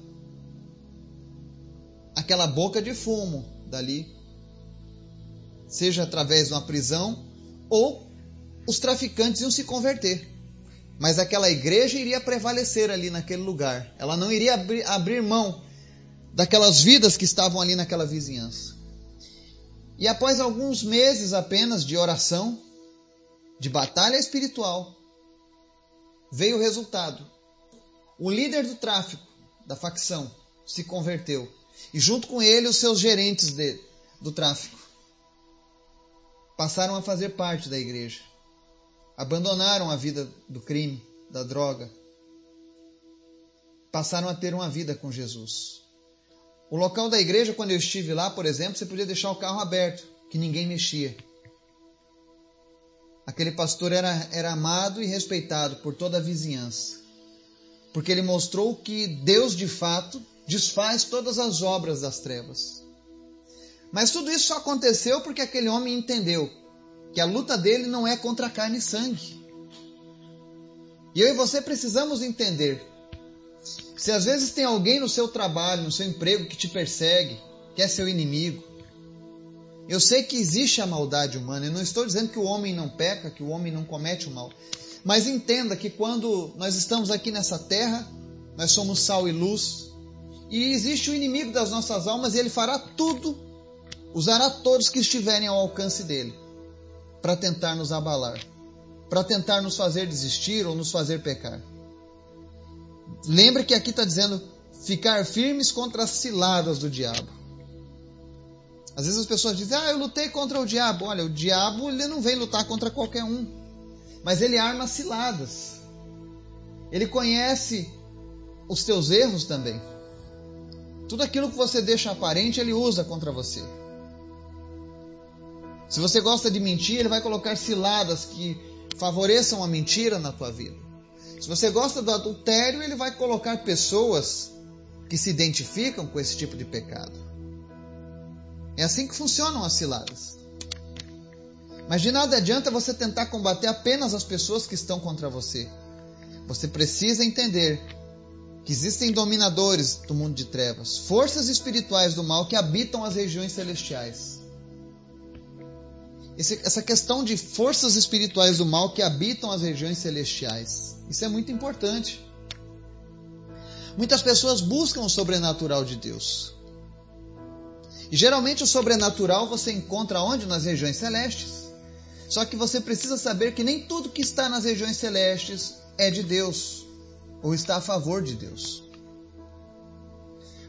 aquela 2.15 2.47
boca 2.47 2.81
de 2.81 2.95
fumo 2.95 3.45
dali, 3.67 4.07
seja 5.67 6.05
através 6.05 6.49
de 6.49 6.55
uma 6.55 6.63
prisão, 6.63 7.27
ou 7.69 8.09
os 8.67 8.79
traficantes 8.79 9.41
iam 9.43 9.51
se 9.51 9.65
converter. 9.65 10.29
Mas 11.01 11.19
aquela 11.19 11.51
igreja 11.51 11.99
iria 11.99 12.21
prevalecer 12.21 12.91
ali 12.91 13.11
naquele 13.11 13.43
lugar. 13.43 13.93
Ela 13.99 14.17
não 14.17 14.31
iria 14.31 14.55
abrir, 14.87 15.23
mão 15.23 15.63
daquelas 16.33 16.81
vidas 16.81 17.17
que 17.17 17.25
estavam 17.25 17.61
ali 17.61 17.75
naquela 17.75 18.07
vizinhança. 18.07 18.78
E 19.99 20.07
após 20.07 20.39
alguns 20.39 20.85
meses 20.85 21.33
apenas 21.33 21.85
de 21.85 21.97
oração, 21.97 22.63
de 23.59 23.69
batalha 23.69 24.17
espiritual, 24.17 24.97
veio 26.31 26.57
o 26.57 26.61
resultado. 26.61 27.29
O 28.17 28.31
líder 28.31 28.65
do 28.65 28.77
tráfico, 28.77 29.27
da 29.67 29.75
facção, 29.75 30.31
se 30.65 30.85
converteu. 30.85 31.53
E 31.93 31.99
junto 31.99 32.29
com 32.29 32.41
ele, 32.41 32.69
os 32.69 32.77
seus 32.77 33.01
gerentes 33.01 33.53
de, 33.53 33.81
do 34.21 34.31
tráfico 34.31 34.79
passaram 36.57 36.95
a 36.95 37.03
fazer 37.03 37.31
parte 37.31 37.69
da 37.69 37.79
igreja. 37.79 38.21
Abandonaram 39.17 39.91
a 39.91 39.97
vida 39.97 40.29
do 40.49 40.61
crime, 40.61 41.03
da 41.31 41.43
droga. 41.43 41.91
Passaram 43.91 44.29
a 44.29 44.35
ter 44.35 44.55
uma 44.55 44.69
vida 44.69 44.95
com 44.95 45.11
Jesus. 45.11 45.88
O 46.71 46.77
local 46.77 47.09
da 47.09 47.19
igreja, 47.19 47.55
quando 47.55 47.71
eu 47.71 47.79
estive 47.79 48.13
lá, 48.13 48.31
por 48.31 48.45
exemplo, 48.45 48.77
você 48.77 48.85
podia 48.85 49.07
deixar 49.07 49.31
o 49.31 49.37
carro 49.37 49.61
aberto, 49.61 50.07
que 50.31 50.37
ninguém 50.37 50.67
mexia. 50.67 51.17
Aquele 53.27 53.53
pastor 53.53 53.93
era, 53.93 54.29
era 54.33 54.53
amado 54.53 55.03
e 55.03 55.07
respeitado 55.07 55.77
por 55.77 55.95
toda 55.95 56.19
a 56.19 56.21
vizinhança, 56.21 56.97
porque 57.93 58.13
ele 58.13 58.23
mostrou 58.23 58.77
que 58.77 59.07
Deus 59.07 59.55
de 59.55 59.69
fato 59.69 60.23
desfaz 60.47 61.05
todas 61.05 61.39
as 61.39 61.63
obras 61.63 62.03
das 62.03 62.21
trevas. 62.21 62.83
Mas 63.93 64.11
tudo 64.11 64.31
isso 64.31 64.49
só 64.49 64.59
aconteceu 64.59 65.21
porque 65.23 65.41
aquele 65.41 65.69
homem 65.69 65.95
entendeu 65.95 66.51
que 67.13 67.21
a 67.21 67.25
luta 67.25 67.57
dele 67.57 67.87
não 67.87 68.07
é 68.07 68.17
contra 68.17 68.51
carne 68.51 68.79
e 68.79 68.83
sangue. 68.83 69.43
E 71.15 71.21
eu 71.21 71.29
e 71.29 71.33
você 71.33 71.61
precisamos 71.61 72.23
entender 72.23 72.83
se 73.97 74.13
às 74.13 74.25
vezes 74.25 74.53
tem 74.53 74.65
alguém 74.65 75.01
no 75.01 75.09
seu 75.09 75.29
trabalho, 75.29 75.83
no 75.83 75.93
seu 75.93 76.07
emprego 76.07 76.47
que 76.47 76.57
te 76.57 76.69
persegue, 76.69 77.39
que 77.75 77.83
é 77.83 77.89
seu 77.89 78.09
inimigo, 78.09 78.63
eu 79.89 79.99
sei 79.99 80.23
que 80.23 80.37
existe 80.37 80.83
a 80.83 80.87
maldade 80.87 81.39
humana. 81.39 81.67
Eu 81.67 81.73
não 81.73 81.81
estou 81.81 82.05
dizendo 82.05 82.29
que 82.29 82.39
o 82.39 82.45
homem 82.45 82.75
não 82.75 82.89
peca, 82.89 83.31
que 83.31 83.43
o 83.43 83.49
homem 83.49 83.73
não 83.73 83.85
comete 83.85 84.29
o 84.29 84.31
mal. 84.31 84.53
Mas 85.03 85.27
entenda 85.27 85.75
que 85.75 85.89
quando 85.89 86.53
nós 86.57 86.75
estamos 86.75 87.11
aqui 87.11 87.31
nessa 87.31 87.59
terra, 87.59 88.07
nós 88.57 88.71
somos 88.71 89.01
sal 89.01 89.27
e 89.27 89.33
luz. 89.33 89.91
E 90.51 90.73
existe 90.73 91.11
o 91.11 91.15
inimigo 91.15 91.53
das 91.53 91.71
nossas 91.71 92.07
almas 92.07 92.35
e 92.35 92.39
ele 92.39 92.51
fará 92.51 92.79
tudo, 92.79 93.37
usará 94.15 94.51
todos 94.51 94.89
que 94.89 94.99
estiverem 94.99 95.49
ao 95.49 95.59
alcance 95.59 96.03
dele, 96.03 96.35
para 97.23 97.37
tentar 97.37 97.75
nos 97.75 97.93
abalar, 97.93 98.39
para 99.09 99.25
tentar 99.25 99.61
nos 99.61 99.77
fazer 99.77 100.07
desistir 100.07 100.67
ou 100.67 100.75
nos 100.75 100.91
fazer 100.91 101.23
pecar. 101.23 101.63
Lembre 103.27 103.65
que 103.65 103.75
aqui 103.75 103.91
está 103.91 104.05
dizendo 104.05 104.41
ficar 104.85 105.25
firmes 105.25 105.73
contra 105.73 106.05
as 106.05 106.11
ciladas 106.11 106.79
do 106.79 106.89
diabo. 106.89 107.29
Às 108.97 109.07
vezes 109.07 109.21
as 109.21 109.27
pessoas 109.27 109.57
dizem, 109.57 109.79
ah, 109.79 109.91
eu 109.91 109.99
lutei 109.99 110.29
contra 110.29 110.61
o 110.61 110.67
diabo. 110.67 111.05
Olha, 111.05 111.25
o 111.25 111.31
diabo 111.31 111.89
ele 111.89 112.07
não 112.07 112.21
vem 112.21 112.35
lutar 112.35 112.65
contra 112.67 112.91
qualquer 112.91 113.23
um, 113.23 113.47
mas 114.25 114.43
ele 114.43 114.59
arma 114.59 114.87
ciladas. 114.87 115.81
Ele 116.91 117.07
conhece 117.07 117.89
os 118.69 118.85
teus 118.85 119.11
erros 119.11 119.45
também. 119.45 119.81
Tudo 121.09 121.23
aquilo 121.23 121.49
que 121.49 121.57
você 121.57 121.81
deixa 121.81 122.11
aparente, 122.11 122.61
ele 122.61 122.73
usa 122.73 123.05
contra 123.05 123.31
você. 123.31 123.63
Se 125.89 126.01
você 126.01 126.21
gosta 126.21 126.51
de 126.51 126.61
mentir, 126.61 126.99
ele 126.99 127.09
vai 127.09 127.21
colocar 127.21 127.57
ciladas 127.57 128.27
que 128.27 128.61
favoreçam 128.97 129.63
a 129.63 129.67
mentira 129.67 130.19
na 130.19 130.33
tua 130.33 130.51
vida. 130.53 130.88
Se 131.41 131.49
você 131.49 131.71
gosta 131.71 132.03
do 132.03 132.11
adultério, 132.11 132.83
ele 132.83 132.97
vai 132.97 133.15
colocar 133.15 133.57
pessoas 133.59 134.51
que 135.09 135.17
se 135.17 135.31
identificam 135.31 136.07
com 136.07 136.19
esse 136.19 136.37
tipo 136.37 136.57
de 136.57 136.65
pecado. 136.65 137.13
É 138.77 138.83
assim 138.83 139.07
que 139.07 139.15
funcionam 139.15 139.65
as 139.65 139.73
ciladas. 139.73 140.37
Mas 141.89 142.03
de 142.03 142.13
nada 142.13 142.37
adianta 142.37 142.71
você 142.71 142.93
tentar 142.93 143.27
combater 143.27 143.67
apenas 143.67 144.15
as 144.15 144.23
pessoas 144.23 144.67
que 144.67 144.75
estão 144.75 145.01
contra 145.01 145.31
você. 145.31 145.69
Você 146.47 146.69
precisa 146.69 147.25
entender 147.25 147.81
que 148.65 148.73
existem 148.73 149.11
dominadores 149.11 149.97
do 150.07 150.15
mundo 150.15 150.35
de 150.35 150.45
trevas, 150.45 150.99
forças 150.99 151.49
espirituais 151.49 152.15
do 152.15 152.23
mal 152.23 152.47
que 152.47 152.55
habitam 152.55 153.03
as 153.05 153.15
regiões 153.15 153.53
celestiais. 153.53 154.38
Esse, 156.39 156.61
essa 156.63 156.81
questão 156.81 157.25
de 157.25 157.37
forças 157.37 157.97
espirituais 157.97 158.59
do 158.59 158.65
mal 158.65 158.95
que 158.95 159.03
habitam 159.03 159.51
as 159.51 159.63
regiões 159.63 159.99
celestiais. 159.99 160.97
Isso 161.11 161.25
é 161.25 161.29
muito 161.29 161.51
importante. 161.51 162.25
Muitas 163.97 164.23
pessoas 164.23 164.61
buscam 164.61 165.01
o 165.01 165.09
sobrenatural 165.09 165.85
de 165.85 165.97
Deus. 165.97 166.55
E 168.09 168.17
geralmente 168.17 168.63
o 168.63 168.69
sobrenatural 168.69 169.49
você 169.49 169.73
encontra 169.73 170.23
onde? 170.23 170.47
Nas 170.47 170.65
regiões 170.65 170.97
celestes. 170.97 171.73
Só 172.29 172.45
que 172.45 172.55
você 172.55 172.81
precisa 172.81 173.17
saber 173.17 173.53
que 173.53 173.65
nem 173.65 173.87
tudo 173.87 174.09
que 174.09 174.23
está 174.23 174.49
nas 174.49 174.63
regiões 174.63 174.97
celestes 174.97 175.75
é 175.99 176.09
de 176.09 176.23
Deus 176.23 176.87
ou 177.43 177.53
está 177.53 177.79
a 177.79 177.81
favor 177.81 178.23
de 178.23 178.37
Deus. 178.37 178.85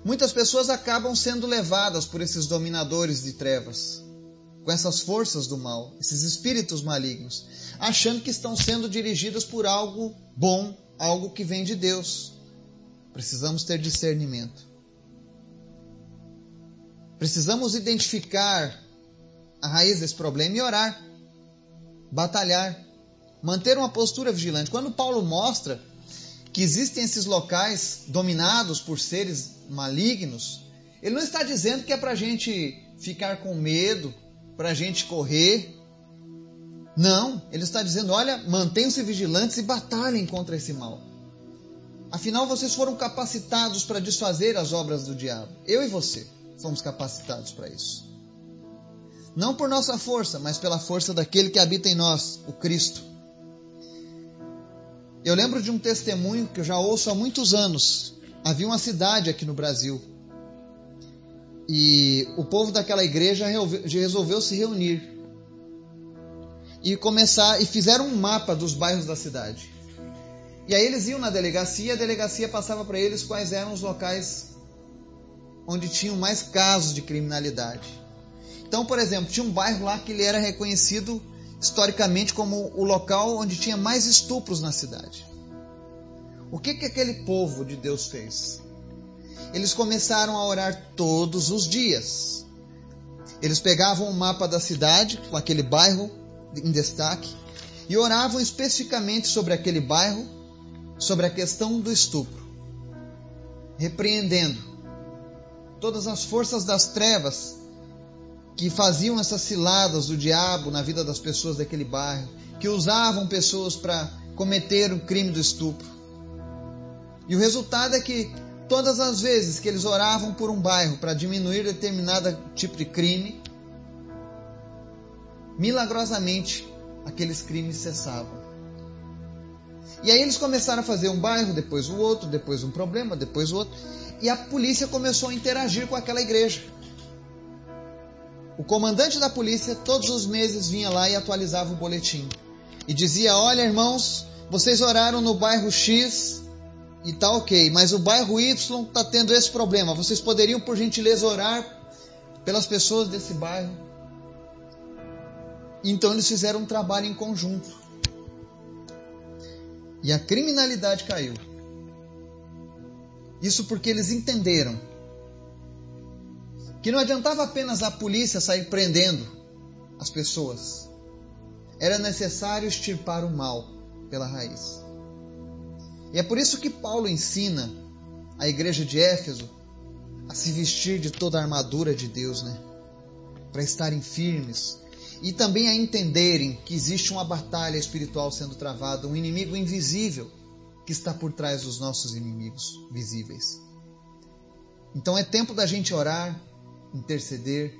Muitas 0.03 0.33
pessoas 0.33 0.67
acabam 0.67 1.15
sendo 1.15 1.45
levadas 1.45 2.05
por 2.05 2.21
esses 2.21 2.47
dominadores 2.47 3.21
de 3.21 3.33
trevas, 3.33 4.01
com 4.69 4.73
essas 4.73 4.99
forças 4.99 5.47
do 5.47 5.57
mal, 5.57 5.95
esses 5.99 6.21
espíritos 6.21 6.83
malignos, 6.83 7.43
achando 7.79 8.21
que 8.21 8.29
estão 8.29 8.55
sendo 8.55 8.87
dirigidas 8.87 9.43
por 9.43 9.65
algo 9.65 10.15
bom, 10.35 10.77
algo 10.99 11.31
que 11.31 11.43
vem 11.43 11.63
de 11.63 11.73
Deus. 11.73 12.33
Precisamos 13.11 13.63
ter 13.63 13.79
discernimento. 13.79 14.69
Precisamos 17.17 17.73
identificar 17.73 18.79
a 19.59 19.67
raiz 19.67 20.01
desse 20.01 20.13
problema 20.13 20.57
e 20.57 20.61
orar, 20.61 21.03
batalhar, 22.11 22.79
manter 23.41 23.75
uma 23.75 23.89
postura 23.89 24.31
vigilante. 24.31 24.69
Quando 24.69 24.91
Paulo 24.91 25.23
mostra 25.23 25.81
que 26.53 26.61
existem 26.61 27.03
esses 27.03 27.25
locais 27.25 28.03
dominados 28.05 28.79
por 28.79 28.99
seres 28.99 29.49
malignos, 29.67 30.61
ele 31.01 31.15
não 31.15 31.23
está 31.23 31.41
dizendo 31.41 31.85
que 31.85 31.91
é 31.91 31.97
para 31.97 32.11
a 32.11 32.15
gente 32.15 32.79
ficar 32.99 33.37
com 33.37 33.55
medo, 33.55 34.13
para 34.59 34.71
a 34.71 34.73
gente 34.73 35.05
correr. 35.05 35.73
Não, 36.97 37.41
ele 37.49 37.63
está 37.63 37.81
dizendo: 37.81 38.11
olha, 38.11 38.39
mantenham-se 38.39 39.01
vigilantes 39.03 39.55
e 39.55 39.61
batalhem 39.61 40.25
contra 40.25 40.57
esse 40.57 40.73
mal. 40.73 40.99
Afinal, 42.11 42.45
vocês 42.45 42.75
foram 42.75 42.97
capacitados 42.97 43.85
para 43.85 44.01
desfazer 44.01 44.57
as 44.57 44.73
obras 44.73 45.05
do 45.05 45.15
diabo. 45.15 45.49
Eu 45.65 45.81
e 45.81 45.87
você 45.87 46.27
fomos 46.61 46.81
capacitados 46.81 47.53
para 47.53 47.69
isso. 47.69 48.05
Não 49.33 49.55
por 49.55 49.69
nossa 49.69 49.97
força, 49.97 50.39
mas 50.39 50.57
pela 50.57 50.77
força 50.77 51.13
daquele 51.13 51.51
que 51.51 51.59
habita 51.59 51.87
em 51.87 51.95
nós, 51.95 52.41
o 52.45 52.51
Cristo. 52.51 53.01
Eu 55.23 55.35
lembro 55.35 55.61
de 55.61 55.71
um 55.71 55.79
testemunho 55.79 56.49
que 56.53 56.59
eu 56.59 56.65
já 56.65 56.77
ouço 56.77 57.09
há 57.09 57.15
muitos 57.15 57.53
anos. 57.53 58.15
Havia 58.43 58.67
uma 58.67 58.77
cidade 58.77 59.29
aqui 59.29 59.45
no 59.45 59.53
Brasil 59.53 60.01
e 61.71 62.27
o 62.35 62.43
povo 62.43 62.71
daquela 62.71 63.03
igreja 63.03 63.45
resolveu 63.85 64.41
se 64.41 64.55
reunir 64.55 65.07
e 66.83 66.97
começar 66.97 67.61
e 67.61 67.65
fizeram 67.65 68.07
um 68.07 68.15
mapa 68.15 68.55
dos 68.55 68.73
bairros 68.73 69.05
da 69.05 69.15
cidade. 69.15 69.71
E 70.67 70.73
aí 70.73 70.83
eles 70.83 71.07
iam 71.07 71.19
na 71.19 71.29
delegacia, 71.29 71.93
a 71.93 71.95
delegacia 71.95 72.49
passava 72.49 72.83
para 72.83 72.99
eles 72.99 73.21
quais 73.21 73.53
eram 73.53 73.71
os 73.71 73.81
locais 73.81 74.47
onde 75.67 75.87
tinham 75.87 76.15
mais 76.15 76.41
casos 76.41 76.91
de 76.91 77.03
criminalidade. 77.03 77.87
Então, 78.67 78.83
por 78.83 78.97
exemplo, 78.97 79.31
tinha 79.31 79.45
um 79.45 79.51
bairro 79.51 79.85
lá 79.85 79.99
que 79.99 80.11
ele 80.11 80.23
era 80.23 80.39
reconhecido 80.39 81.21
historicamente 81.61 82.33
como 82.33 82.71
o 82.75 82.83
local 82.83 83.37
onde 83.37 83.55
tinha 83.55 83.77
mais 83.77 84.07
estupros 84.07 84.59
na 84.59 84.71
cidade. 84.71 85.23
O 86.51 86.57
que, 86.57 86.73
que 86.73 86.85
aquele 86.85 87.25
povo 87.25 87.63
de 87.63 87.75
Deus 87.75 88.07
fez? 88.07 88.59
Eles 89.53 89.73
começaram 89.73 90.37
a 90.37 90.45
orar 90.45 90.91
todos 90.95 91.49
os 91.49 91.67
dias. 91.67 92.45
Eles 93.41 93.59
pegavam 93.59 94.09
o 94.09 94.13
mapa 94.13 94.47
da 94.47 94.59
cidade, 94.59 95.19
com 95.29 95.37
aquele 95.37 95.63
bairro 95.63 96.11
em 96.55 96.71
destaque, 96.71 97.29
e 97.87 97.97
oravam 97.97 98.39
especificamente 98.39 99.27
sobre 99.27 99.53
aquele 99.53 99.79
bairro, 99.79 100.25
sobre 100.97 101.25
a 101.25 101.29
questão 101.29 101.79
do 101.79 101.91
estupro, 101.91 102.47
repreendendo 103.77 104.59
todas 105.79 106.07
as 106.07 106.23
forças 106.23 106.65
das 106.65 106.87
trevas 106.87 107.55
que 108.55 108.69
faziam 108.69 109.17
essas 109.17 109.41
ciladas 109.41 110.07
do 110.07 110.17
diabo 110.17 110.69
na 110.69 110.81
vida 110.81 111.03
das 111.03 111.17
pessoas 111.17 111.55
daquele 111.57 111.85
bairro, 111.85 112.27
que 112.59 112.67
usavam 112.67 113.25
pessoas 113.25 113.77
para 113.77 114.11
cometer 114.35 114.91
o 114.91 114.99
crime 114.99 115.31
do 115.31 115.39
estupro. 115.39 115.87
E 117.29 117.35
o 117.35 117.39
resultado 117.39 117.95
é 117.95 118.01
que 118.01 118.29
todas 118.69 118.99
as 118.99 119.19
vezes 119.19 119.59
que 119.59 119.67
eles 119.67 119.83
oravam 119.83 120.33
por 120.33 120.49
um 120.49 120.61
bairro 120.61 120.97
para 120.97 121.13
diminuir 121.13 121.63
determinado 121.63 122.37
tipo 122.55 122.77
de 122.77 122.85
crime, 122.85 123.41
milagrosamente 125.57 126.65
aqueles 127.05 127.41
crimes 127.41 127.75
cessavam. 127.77 128.47
E 130.03 130.11
aí 130.11 130.21
eles 130.21 130.37
começaram 130.37 130.81
a 130.81 130.85
fazer 130.85 131.09
um 131.09 131.19
bairro, 131.19 131.53
depois 131.53 131.89
o 131.89 131.97
outro, 131.97 132.29
depois 132.29 132.63
um 132.63 132.71
problema, 132.71 133.15
depois 133.15 133.51
o 133.51 133.57
outro, 133.57 133.75
e 134.21 134.29
a 134.29 134.37
polícia 134.37 134.87
começou 134.87 135.29
a 135.29 135.33
interagir 135.33 135.87
com 135.87 135.95
aquela 135.95 136.21
igreja. 136.21 136.61
O 138.57 138.63
comandante 138.63 139.19
da 139.19 139.29
polícia 139.29 139.73
todos 139.73 140.09
os 140.09 140.25
meses 140.25 140.69
vinha 140.69 140.89
lá 140.89 141.09
e 141.09 141.15
atualizava 141.15 141.73
o 141.73 141.75
boletim. 141.75 142.27
E 142.87 142.93
dizia: 142.93 143.35
Olha, 143.35 143.61
irmãos, 143.61 144.25
vocês 144.49 144.81
oraram 144.81 145.21
no 145.21 145.33
bairro 145.33 145.71
X 145.71 146.41
e 147.03 147.13
tá 147.13 147.31
ok, 147.31 147.69
mas 147.71 147.93
o 147.93 147.99
bairro 147.99 148.39
Y 148.39 148.51
está 148.51 149.03
tendo 149.03 149.33
esse 149.33 149.49
problema. 149.49 149.93
Vocês 149.93 150.19
poderiam, 150.19 150.59
por 150.59 150.75
gentileza, 150.75 151.25
orar 151.25 151.65
pelas 152.43 152.65
pessoas 152.65 153.07
desse 153.07 153.33
bairro? 153.33 153.71
Então 155.83 156.11
eles 156.11 156.27
fizeram 156.27 156.61
um 156.61 156.65
trabalho 156.65 157.05
em 157.05 157.13
conjunto. 157.13 157.69
E 160.03 160.11
a 160.11 160.19
criminalidade 160.19 161.05
caiu. 161.05 161.33
Isso 163.41 163.65
porque 163.65 163.89
eles 163.89 164.11
entenderam 164.11 164.79
que 166.81 166.91
não 166.91 166.99
adiantava 166.99 167.43
apenas 167.43 167.83
a 167.83 167.91
polícia 167.91 168.41
sair 168.41 168.65
prendendo 168.65 169.25
as 169.99 170.09
pessoas. 170.09 170.89
Era 171.79 171.97
necessário 171.97 172.67
extirpar 172.67 173.23
o 173.23 173.29
mal 173.29 173.65
pela 174.09 174.27
raiz. 174.27 174.88
E 176.13 176.19
é 176.19 176.23
por 176.23 176.37
isso 176.37 176.59
que 176.59 176.69
Paulo 176.69 177.07
ensina 177.07 177.71
a 178.37 178.47
igreja 178.47 178.85
de 178.85 178.99
Éfeso 178.99 179.49
a 180.27 180.33
se 180.33 180.51
vestir 180.51 180.99
de 180.99 181.11
toda 181.11 181.39
a 181.39 181.41
armadura 181.41 181.93
de 181.93 182.07
Deus, 182.07 182.43
né? 182.43 182.59
Para 183.51 183.63
estarem 183.63 184.01
firmes 184.01 184.79
e 185.21 185.33
também 185.33 185.67
a 185.67 185.75
entenderem 185.75 186.57
que 186.65 186.73
existe 186.73 187.11
uma 187.11 187.23
batalha 187.23 187.77
espiritual 187.77 188.31
sendo 188.31 188.55
travada, 188.55 189.07
um 189.07 189.15
inimigo 189.15 189.55
invisível 189.55 190.31
que 190.85 190.91
está 190.91 191.13
por 191.13 191.33
trás 191.33 191.63
dos 191.63 191.79
nossos 191.79 192.15
inimigos 192.15 192.87
visíveis. 192.91 193.61
Então 194.95 195.17
é 195.17 195.23
tempo 195.23 195.53
da 195.53 195.65
gente 195.65 195.93
orar, 195.93 196.41
interceder. 196.93 197.77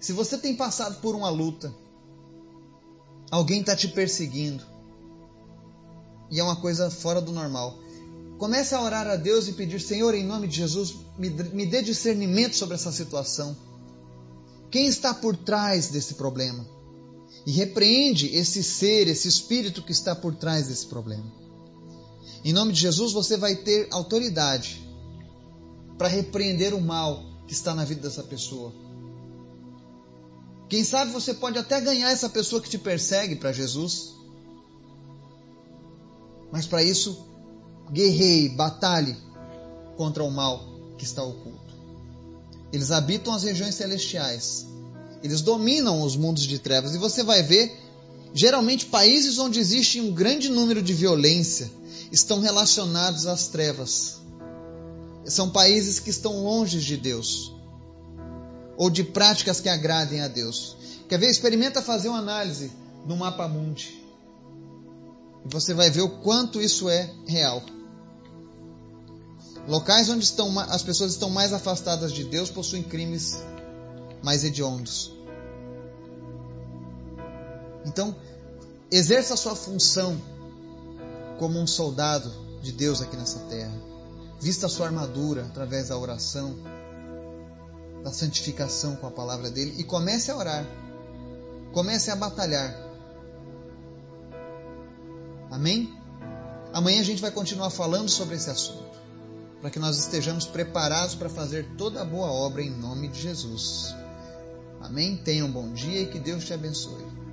Se 0.00 0.12
você 0.12 0.36
tem 0.36 0.56
passado 0.56 1.00
por 1.00 1.14
uma 1.14 1.30
luta, 1.30 1.74
alguém 3.30 3.60
está 3.60 3.74
te 3.76 3.88
perseguindo, 3.88 4.64
e 6.34 6.40
é 6.40 6.42
uma 6.42 6.56
coisa 6.56 6.90
fora 6.90 7.20
do 7.20 7.30
normal. 7.30 7.78
Comece 8.38 8.74
a 8.74 8.82
orar 8.82 9.06
a 9.06 9.14
Deus 9.14 9.46
e 9.46 9.52
pedir, 9.52 9.80
Senhor, 9.80 10.12
em 10.16 10.26
nome 10.26 10.48
de 10.48 10.56
Jesus, 10.56 10.96
me, 11.16 11.30
me 11.30 11.64
dê 11.64 11.80
discernimento 11.80 12.56
sobre 12.56 12.74
essa 12.74 12.90
situação. 12.90 13.56
Quem 14.68 14.86
está 14.86 15.14
por 15.14 15.36
trás 15.36 15.90
desse 15.90 16.14
problema? 16.14 16.66
E 17.46 17.52
repreende 17.52 18.34
esse 18.34 18.64
ser, 18.64 19.06
esse 19.06 19.28
espírito 19.28 19.80
que 19.80 19.92
está 19.92 20.12
por 20.12 20.34
trás 20.34 20.66
desse 20.66 20.86
problema. 20.86 21.32
Em 22.44 22.52
nome 22.52 22.72
de 22.72 22.80
Jesus, 22.80 23.12
você 23.12 23.36
vai 23.36 23.54
ter 23.54 23.86
autoridade 23.92 24.84
para 25.96 26.08
repreender 26.08 26.74
o 26.74 26.80
mal 26.80 27.22
que 27.46 27.52
está 27.52 27.76
na 27.76 27.84
vida 27.84 28.00
dessa 28.00 28.24
pessoa. 28.24 28.72
Quem 30.68 30.82
sabe 30.82 31.12
você 31.12 31.32
pode 31.32 31.58
até 31.58 31.80
ganhar 31.80 32.10
essa 32.10 32.28
pessoa 32.28 32.60
que 32.60 32.68
te 32.68 32.78
persegue 32.78 33.36
para 33.36 33.52
Jesus. 33.52 34.23
Mas 36.54 36.68
para 36.68 36.84
isso, 36.84 37.26
guerreie, 37.90 38.48
batalhe 38.48 39.16
contra 39.96 40.22
o 40.22 40.30
mal 40.30 40.64
que 40.96 41.04
está 41.04 41.20
oculto. 41.20 41.74
Eles 42.72 42.92
habitam 42.92 43.34
as 43.34 43.42
regiões 43.42 43.74
celestiais. 43.74 44.64
Eles 45.20 45.40
dominam 45.40 46.00
os 46.02 46.14
mundos 46.14 46.44
de 46.44 46.60
trevas. 46.60 46.94
E 46.94 46.98
você 46.98 47.24
vai 47.24 47.42
ver, 47.42 47.76
geralmente, 48.32 48.86
países 48.86 49.36
onde 49.36 49.58
existe 49.58 50.00
um 50.00 50.12
grande 50.12 50.48
número 50.48 50.80
de 50.80 50.94
violência 50.94 51.68
estão 52.12 52.38
relacionados 52.38 53.26
às 53.26 53.48
trevas. 53.48 54.18
São 55.24 55.50
países 55.50 55.98
que 55.98 56.10
estão 56.10 56.44
longe 56.44 56.78
de 56.78 56.96
Deus 56.96 57.52
ou 58.76 58.88
de 58.88 59.02
práticas 59.02 59.60
que 59.60 59.68
agradem 59.68 60.20
a 60.20 60.28
Deus. 60.28 60.76
Quer 61.08 61.18
ver? 61.18 61.30
Experimenta 61.30 61.82
fazer 61.82 62.10
uma 62.10 62.18
análise 62.18 62.70
no 63.04 63.16
mapa 63.16 63.48
mundi. 63.48 64.03
Você 65.44 65.74
vai 65.74 65.90
ver 65.90 66.02
o 66.02 66.08
quanto 66.08 66.60
isso 66.60 66.88
é 66.88 67.10
real. 67.26 67.62
Locais 69.66 70.08
onde 70.08 70.24
estão, 70.24 70.58
as 70.58 70.82
pessoas 70.82 71.12
estão 71.12 71.30
mais 71.30 71.52
afastadas 71.52 72.12
de 72.12 72.24
Deus 72.24 72.50
possuem 72.50 72.82
crimes 72.82 73.42
mais 74.22 74.44
hediondos. 74.44 75.12
Então, 77.84 78.14
exerça 78.90 79.34
a 79.34 79.36
sua 79.36 79.54
função 79.54 80.20
como 81.38 81.58
um 81.58 81.66
soldado 81.66 82.32
de 82.62 82.72
Deus 82.72 83.02
aqui 83.02 83.16
nessa 83.16 83.40
terra. 83.40 83.74
Vista 84.40 84.66
a 84.66 84.68
sua 84.68 84.86
armadura 84.86 85.46
através 85.46 85.88
da 85.88 85.98
oração. 85.98 86.56
da 88.02 88.12
santificação 88.12 88.96
com 88.96 89.06
a 89.06 89.10
palavra 89.10 89.50
dele 89.50 89.76
e 89.78 89.84
comece 89.84 90.30
a 90.30 90.36
orar. 90.36 90.66
Comece 91.72 92.10
a 92.10 92.16
batalhar. 92.16 92.83
Amém? 95.54 95.96
Amanhã 96.72 97.00
a 97.00 97.04
gente 97.04 97.22
vai 97.22 97.30
continuar 97.30 97.70
falando 97.70 98.08
sobre 98.08 98.34
esse 98.34 98.50
assunto, 98.50 98.98
para 99.60 99.70
que 99.70 99.78
nós 99.78 99.96
estejamos 99.96 100.46
preparados 100.46 101.14
para 101.14 101.28
fazer 101.28 101.64
toda 101.78 102.02
a 102.02 102.04
boa 102.04 102.26
obra 102.26 102.60
em 102.60 102.70
nome 102.70 103.06
de 103.06 103.20
Jesus. 103.20 103.94
Amém? 104.80 105.16
Tenha 105.16 105.44
um 105.44 105.52
bom 105.52 105.72
dia 105.72 106.02
e 106.02 106.06
que 106.06 106.18
Deus 106.18 106.44
te 106.44 106.52
abençoe. 106.52 107.23